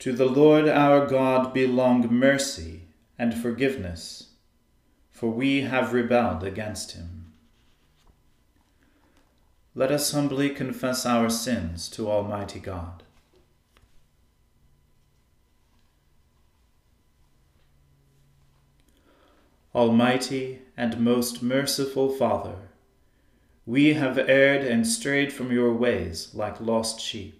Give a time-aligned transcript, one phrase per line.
[0.00, 2.84] To the Lord our God belong mercy
[3.18, 4.28] and forgiveness,
[5.10, 7.32] for we have rebelled against him.
[9.74, 13.02] Let us humbly confess our sins to Almighty God.
[19.74, 22.56] Almighty and most merciful Father,
[23.66, 27.39] we have erred and strayed from your ways like lost sheep.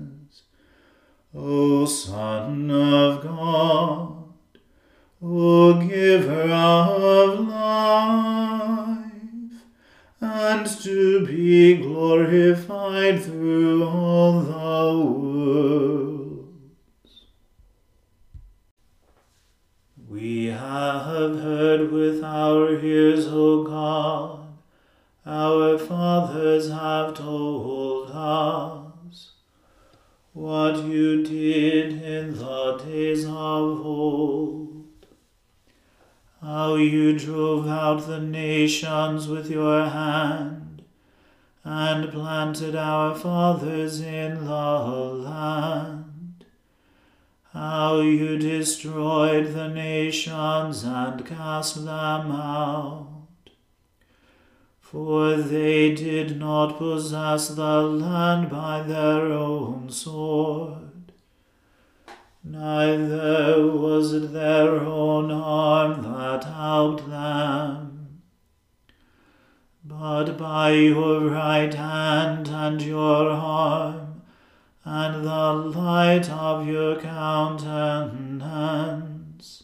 [1.33, 4.33] O Son of God,
[5.23, 8.97] O Giver of life,
[10.19, 16.53] and to be glorified through all the world.
[20.09, 24.53] We have heard with our ears, O God,
[25.25, 28.80] our fathers have told us
[30.33, 33.31] what you did in the days of
[33.85, 34.85] old,
[36.41, 40.83] how you drove out the nations with your hand
[41.63, 46.01] and planted our fathers in the land
[47.53, 53.10] how you destroyed the nations and cast them out.
[54.91, 61.13] For they did not possess the land by their own sword,
[62.43, 68.23] neither was it their own arm that helped them,
[69.85, 74.23] but by your right hand and your arm,
[74.83, 79.63] and the light of your countenance,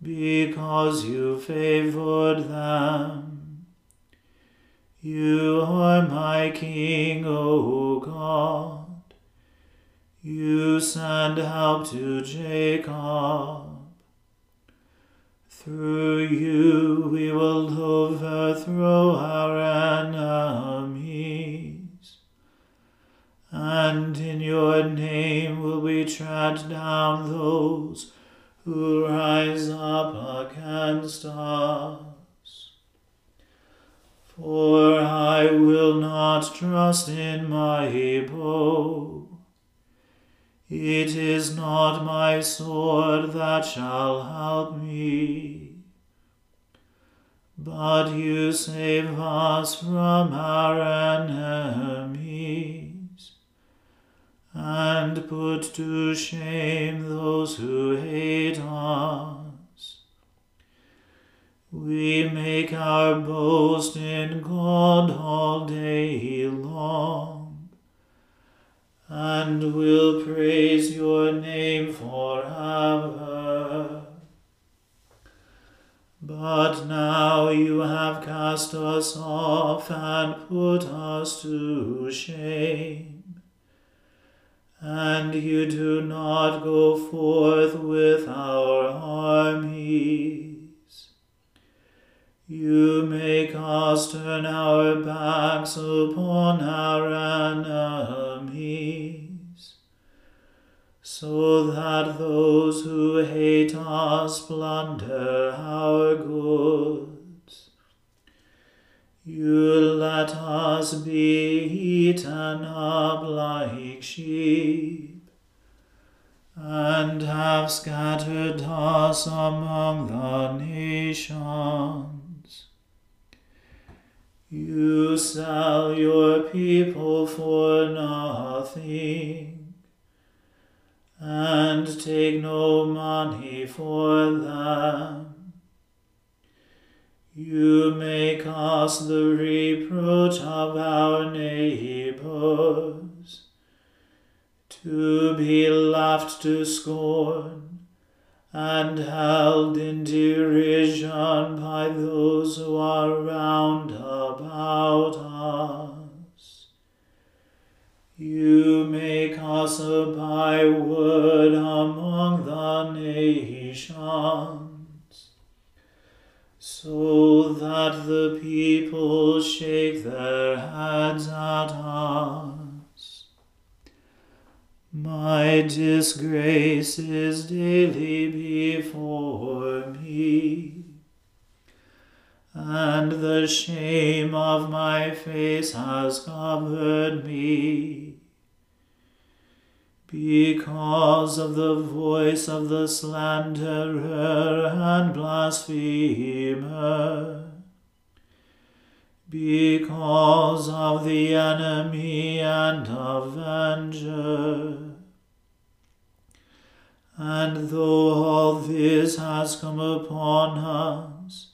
[0.00, 3.29] because you favored them.
[5.02, 9.14] You are my King, O God.
[10.22, 13.78] You send help to Jacob.
[15.48, 19.58] Through you we will overthrow our
[20.04, 21.78] enemies,
[23.50, 28.12] and in your name will we tread down those
[28.66, 32.09] who rise up against us.
[34.40, 39.28] For I will not trust in my bow.
[40.70, 45.74] It is not my sword that shall help me.
[47.58, 50.80] But you save us from our
[51.18, 52.12] enemies,
[54.54, 59.39] and put to shame those who hate us.
[61.72, 67.68] We make our boast in God all day long
[69.08, 73.20] and will praise your name forever.
[76.20, 83.42] But now you have cast us off and put us to shame,
[84.80, 90.49] and you do not go forth with our armies.
[92.52, 97.06] You make us turn our backs upon our
[98.42, 99.74] enemies,
[101.00, 107.70] so that those who hate us plunder our goods.
[109.24, 115.30] You let us be eaten up like sheep,
[116.56, 122.19] and have scattered us among the nations.
[124.52, 129.74] You sell your people for nothing,
[131.20, 135.52] and take no money for them.
[137.32, 142.22] You make us the reproach of our neighbors,
[144.68, 147.79] to be laughed to scorn
[148.52, 156.66] and held in derision by those who are round about us.
[158.16, 163.88] You make us a byword among the nations,
[166.58, 172.59] so that the people shake their heads at us.
[174.92, 180.84] My disgrace is daily before me,
[182.52, 188.16] and the shame of my face has covered me.
[190.08, 195.70] Because of the voice of the slanderer and blasphemer,
[199.28, 204.69] because of the enemy and avenger.
[207.22, 211.48] And though all this has come upon us,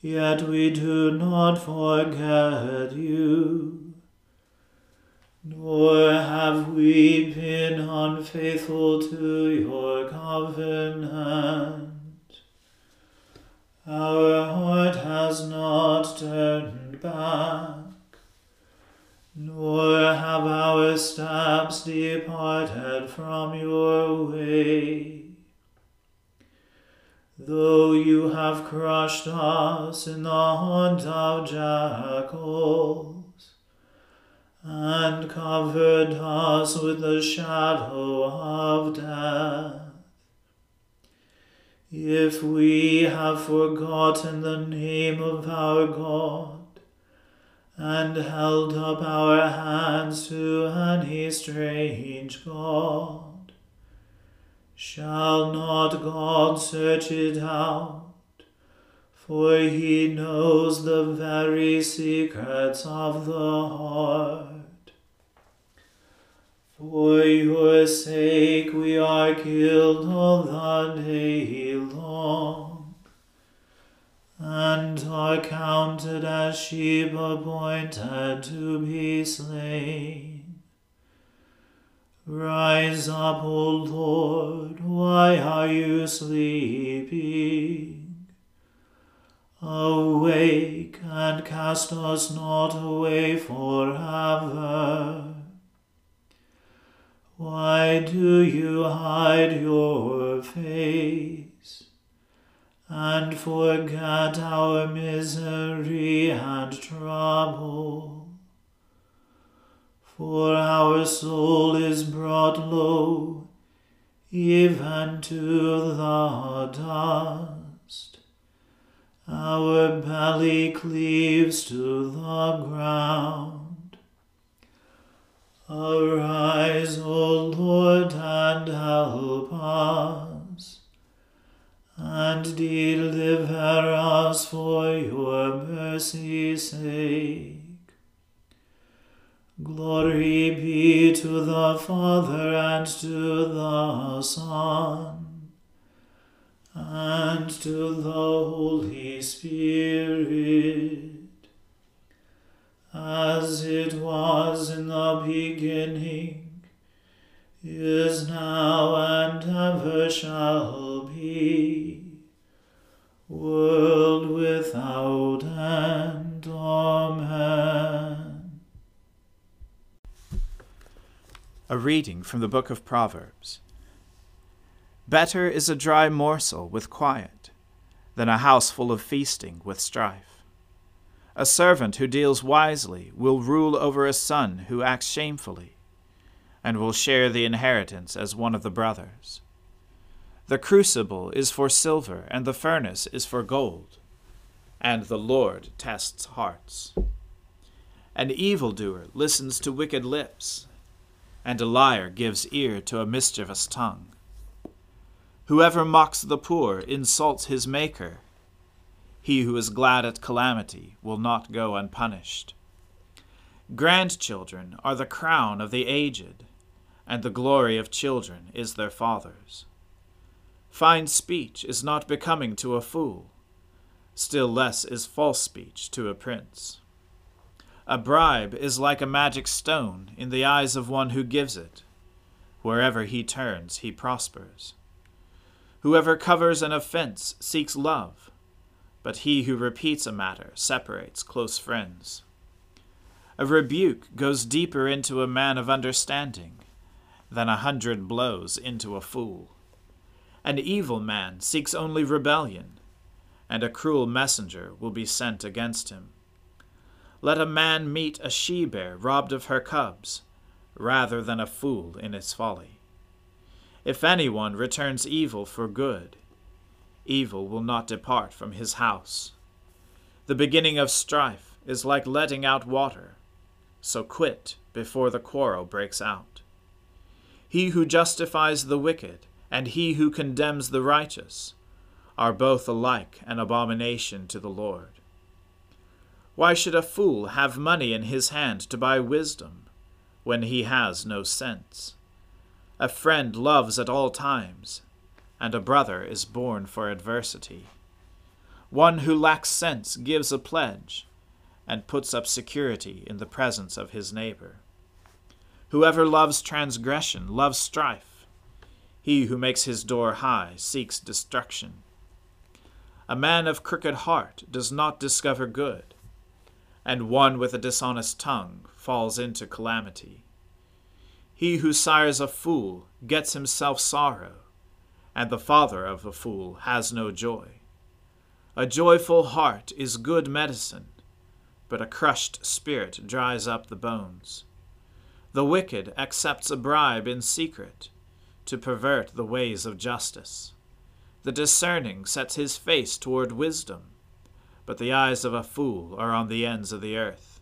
[0.00, 3.94] yet we do not forget you.
[5.42, 11.90] Nor have we been unfaithful to your covenant.
[13.88, 17.83] Our heart has not turned back,
[19.34, 25.24] nor have our steps departed from your way.
[27.36, 33.24] Though you have crushed us in the haunt of jackals,
[34.62, 39.82] and covered us with the shadow of death,
[41.90, 46.53] if we have forgotten the name of our God,
[47.76, 53.52] and held up our hands to any strange God,
[54.74, 58.12] shall not God search it out?
[59.14, 64.48] For he knows the very secrets of the heart.
[66.76, 72.73] For your sake we are killed all the day long,
[74.46, 80.60] and are counted as sheep appointed to be slain.
[82.26, 87.46] Rise up, O Lord, why are you sleeping?
[89.62, 95.24] Awake and cast us not away forever.
[97.38, 101.53] Why do you hide your face?
[102.96, 108.28] And forget our misery and trouble.
[110.04, 113.48] For our soul is brought low,
[114.30, 118.18] even to the dust.
[119.26, 123.96] Our belly cleaves to the ground.
[125.68, 130.33] Arise, O Lord, and help us
[131.96, 137.60] and deliver us for your mercy's sake.
[139.62, 145.50] Glory be to the Father and to the Son
[146.74, 151.12] and to the Holy Spirit,
[152.92, 156.62] as it was in the beginning,
[157.62, 160.83] is now, and ever shall
[163.28, 166.46] world without end.
[166.46, 168.60] Amen.
[171.68, 173.60] A reading from the book of Proverbs.
[175.08, 177.50] Better is a dry morsel with quiet
[178.14, 180.42] than a house full of feasting with strife.
[181.36, 185.76] A servant who deals wisely will rule over a son who acts shamefully,
[186.62, 189.40] and will share the inheritance as one of the brothers.
[190.46, 193.96] The crucible is for silver, and the furnace is for gold,
[194.78, 196.92] and the Lord tests hearts.
[198.14, 200.66] An evildoer listens to wicked lips,
[201.46, 204.08] and a liar gives ear to a mischievous tongue.
[205.46, 208.20] Whoever mocks the poor insults his Maker.
[209.22, 212.54] He who is glad at calamity will not go unpunished.
[213.74, 216.44] Grandchildren are the crown of the aged,
[217.06, 219.64] and the glory of children is their fathers.
[220.74, 223.30] Fine speech is not becoming to a fool,
[224.16, 226.80] still less is false speech to a prince.
[227.86, 231.84] A bribe is like a magic stone in the eyes of one who gives it.
[232.62, 234.74] Wherever he turns, he prospers.
[235.82, 238.32] Whoever covers an offense seeks love,
[239.04, 242.24] but he who repeats a matter separates close friends.
[243.38, 246.58] A rebuke goes deeper into a man of understanding
[247.30, 249.53] than a hundred blows into a fool.
[250.44, 252.78] An evil man seeks only rebellion,
[253.48, 256.10] and a cruel messenger will be sent against him.
[257.22, 260.20] Let a man meet a she bear robbed of her cubs,
[260.74, 262.78] rather than a fool in its folly.
[263.86, 266.16] If anyone returns evil for good,
[267.06, 269.32] evil will not depart from his house.
[270.26, 273.16] The beginning of strife is like letting out water,
[273.80, 276.42] so quit before the quarrel breaks out.
[277.48, 281.54] He who justifies the wicked and he who condemns the righteous
[282.18, 284.98] are both alike an abomination to the Lord.
[286.34, 289.66] Why should a fool have money in his hand to buy wisdom,
[290.24, 291.94] when he has no sense?
[292.80, 294.82] A friend loves at all times,
[295.38, 297.68] and a brother is born for adversity.
[298.70, 301.06] One who lacks sense gives a pledge,
[301.64, 304.56] and puts up security in the presence of his neighbor.
[305.68, 308.13] Whoever loves transgression loves strife
[309.04, 311.74] he who makes his door high seeks destruction.
[313.06, 315.94] A man of crooked heart does not discover good,
[316.86, 320.24] and one with a dishonest tongue falls into calamity.
[321.34, 324.36] He who sires a fool gets himself sorrow,
[325.14, 327.60] and the father of a fool has no joy.
[328.56, 330.86] A joyful heart is good medicine,
[331.68, 334.44] but a crushed spirit dries up the bones.
[335.34, 337.90] The wicked accepts a bribe in secret
[338.46, 340.52] to pervert the ways of justice.
[341.22, 343.82] The discerning sets his face toward wisdom,
[344.66, 347.40] but the eyes of a fool are on the ends of the earth.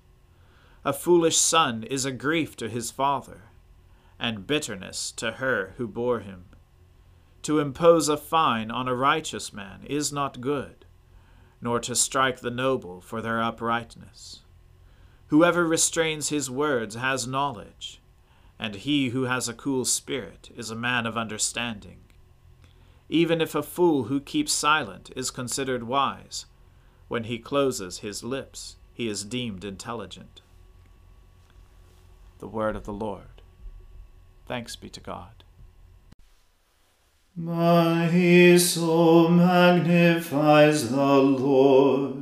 [0.84, 3.42] A foolish son is a grief to his father,
[4.18, 6.44] and bitterness to her who bore him.
[7.42, 10.84] To impose a fine on a righteous man is not good,
[11.60, 14.40] nor to strike the noble for their uprightness.
[15.28, 18.01] Whoever restrains his words has knowledge
[18.62, 21.96] and he who has a cool spirit is a man of understanding.
[23.08, 26.46] Even if a fool who keeps silent is considered wise,
[27.08, 30.42] When he closes his lips, he is deemed intelligent.
[32.38, 33.42] The word of the Lord.
[34.46, 35.42] Thanks be to God.
[37.34, 42.21] My soul magnifies the Lord,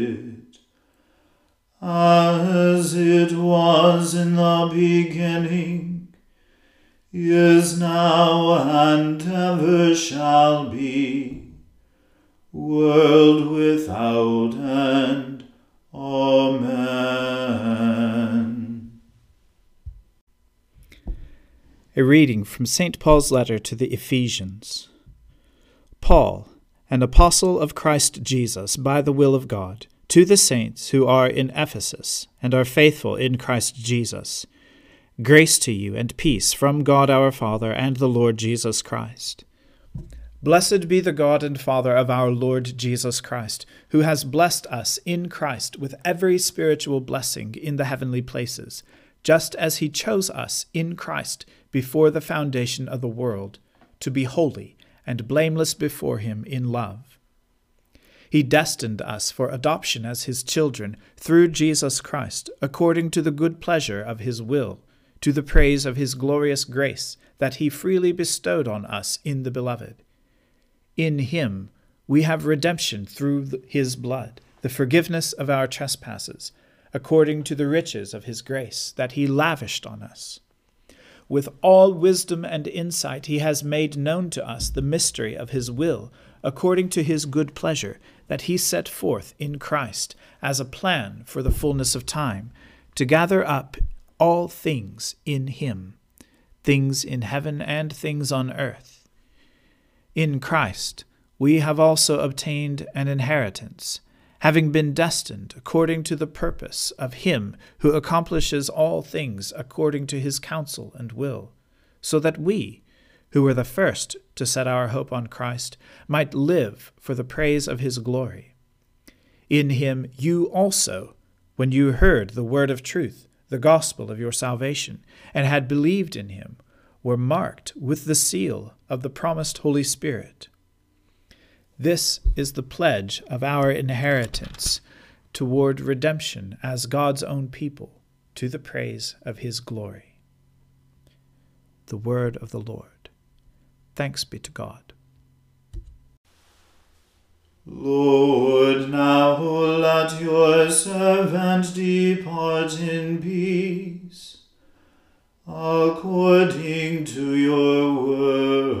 [1.81, 6.13] as it was in the beginning,
[7.11, 8.53] is now,
[8.93, 11.53] and ever shall be,
[12.51, 15.45] world without end.
[15.93, 17.01] Amen.
[21.95, 22.99] A reading from St.
[22.99, 24.87] Paul's letter to the Ephesians.
[25.99, 26.47] Paul,
[26.89, 31.25] an apostle of Christ Jesus by the will of God, to the saints who are
[31.25, 34.45] in Ephesus and are faithful in Christ Jesus.
[35.21, 39.45] Grace to you and peace from God our Father and the Lord Jesus Christ.
[40.43, 44.99] Blessed be the God and Father of our Lord Jesus Christ, who has blessed us
[45.05, 48.83] in Christ with every spiritual blessing in the heavenly places,
[49.23, 53.59] just as he chose us in Christ before the foundation of the world,
[54.01, 54.75] to be holy
[55.07, 57.10] and blameless before him in love.
[58.31, 63.59] He destined us for adoption as his children through Jesus Christ, according to the good
[63.59, 64.79] pleasure of his will,
[65.19, 69.51] to the praise of his glorious grace that he freely bestowed on us in the
[69.51, 70.01] Beloved.
[70.95, 71.71] In him
[72.07, 76.53] we have redemption through his blood, the forgiveness of our trespasses,
[76.93, 80.39] according to the riches of his grace that he lavished on us.
[81.27, 85.69] With all wisdom and insight, he has made known to us the mystery of his
[85.69, 86.13] will,
[86.43, 87.99] according to his good pleasure,
[88.31, 92.49] that he set forth in Christ as a plan for the fullness of time,
[92.95, 93.75] to gather up
[94.19, 95.95] all things in him,
[96.63, 99.09] things in heaven and things on earth.
[100.15, 101.03] In Christ,
[101.39, 103.99] we have also obtained an inheritance,
[104.39, 110.21] having been destined according to the purpose of Him who accomplishes all things according to
[110.21, 111.51] His counsel and will,
[111.99, 112.80] so that we,
[113.31, 117.67] who were the first to set our hope on Christ, might live for the praise
[117.67, 118.55] of His glory.
[119.49, 121.15] In Him you also,
[121.55, 126.15] when you heard the word of truth, the gospel of your salvation, and had believed
[126.15, 126.57] in Him,
[127.03, 130.47] were marked with the seal of the promised Holy Spirit.
[131.79, 134.81] This is the pledge of our inheritance
[135.33, 138.01] toward redemption as God's own people,
[138.35, 140.15] to the praise of his glory.
[141.87, 143.00] The word of the Lord.
[144.01, 144.93] Thanks be to God.
[147.67, 154.39] Lord, now let your servant depart in peace,
[155.47, 158.80] according to your word.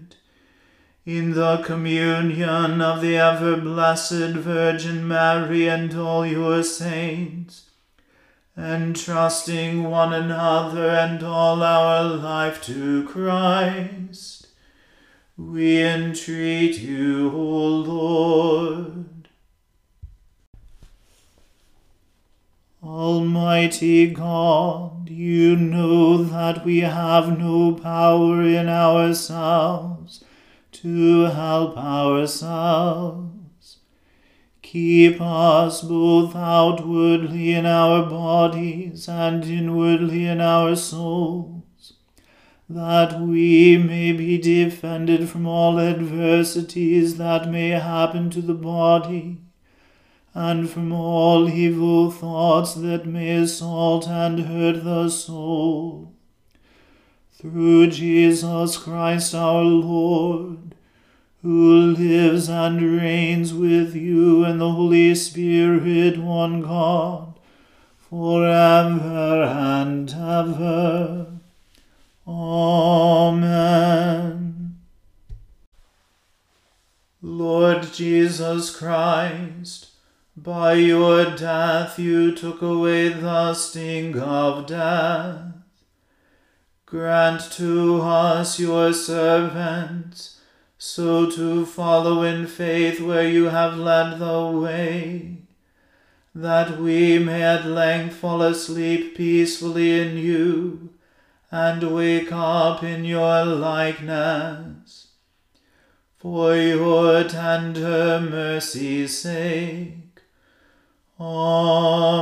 [1.05, 7.69] in the communion of the ever blessed Virgin Mary and all your saints,
[8.55, 14.47] entrusting one another and all our life to Christ,
[15.37, 19.05] we entreat you, O Lord.
[22.83, 30.23] Almighty God, you know that we have no power in ourselves
[30.81, 33.77] to help ourselves.
[34.63, 41.93] Keep us both outwardly in our bodies and inwardly in our souls,
[42.67, 49.37] that we may be defended from all adversities that may happen to the body,
[50.33, 56.11] and from all evil thoughts that may assault and hurt the soul
[57.41, 60.70] through Jesus Christ our Lord,
[61.41, 67.39] who lives and reigns with you and the Holy Spirit, one God,
[67.97, 71.27] forever and ever.
[72.27, 73.71] Amen.
[77.23, 79.87] Lord Jesus Christ,
[80.35, 85.53] by your death you took away the sting of death.
[86.85, 90.40] Grant to us, your servants,
[90.83, 95.37] so to follow in faith where you have led the way,
[96.33, 100.89] that we may at length fall asleep peacefully in you
[101.51, 105.09] and wake up in your likeness.
[106.17, 110.23] For your tender mercy's sake.
[111.19, 112.21] Amen.